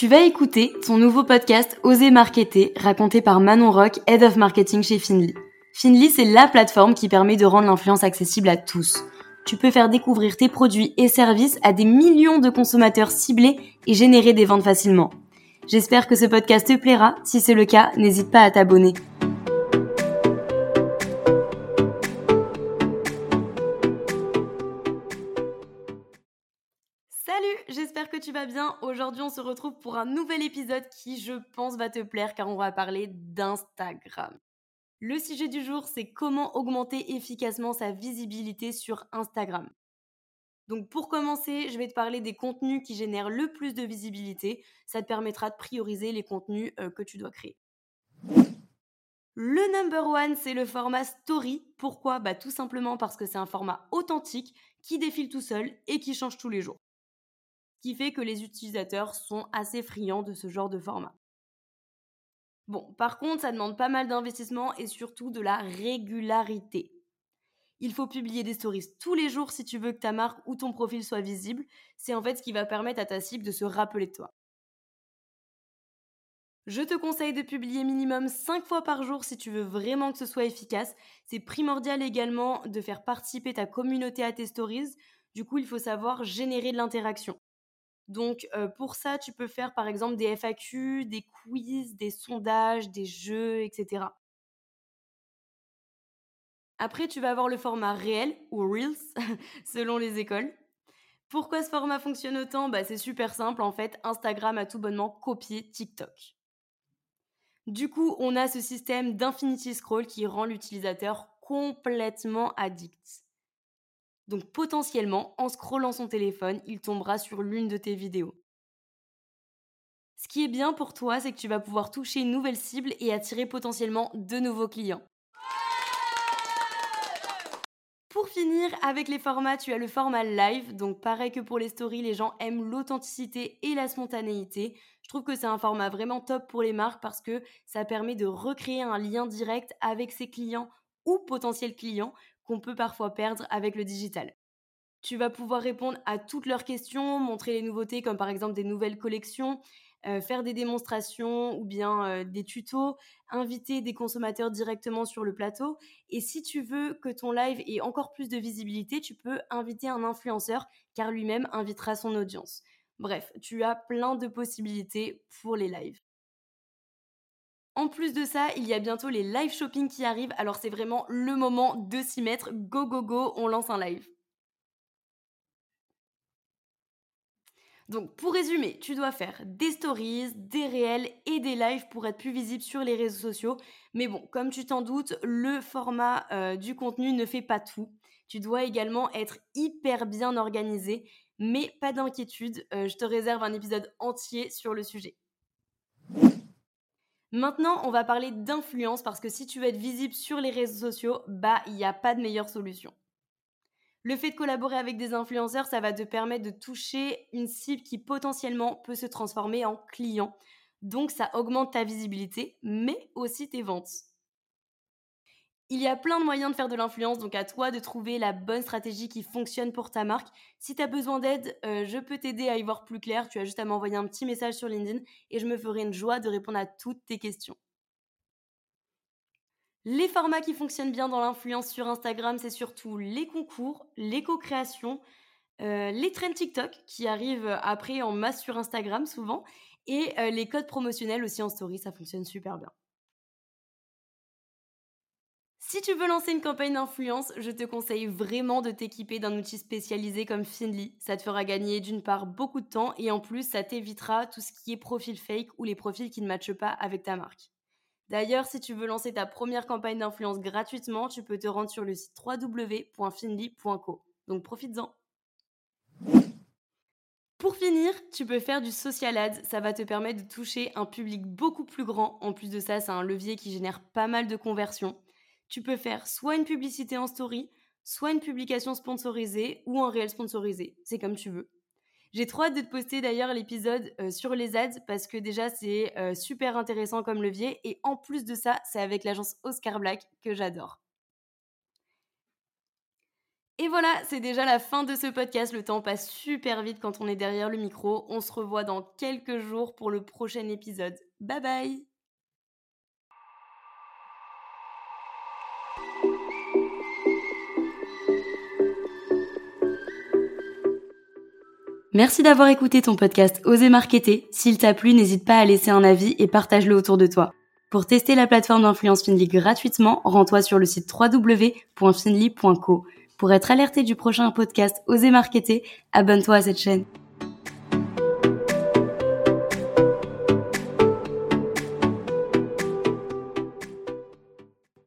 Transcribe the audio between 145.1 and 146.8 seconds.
vas pouvoir répondre à toutes leurs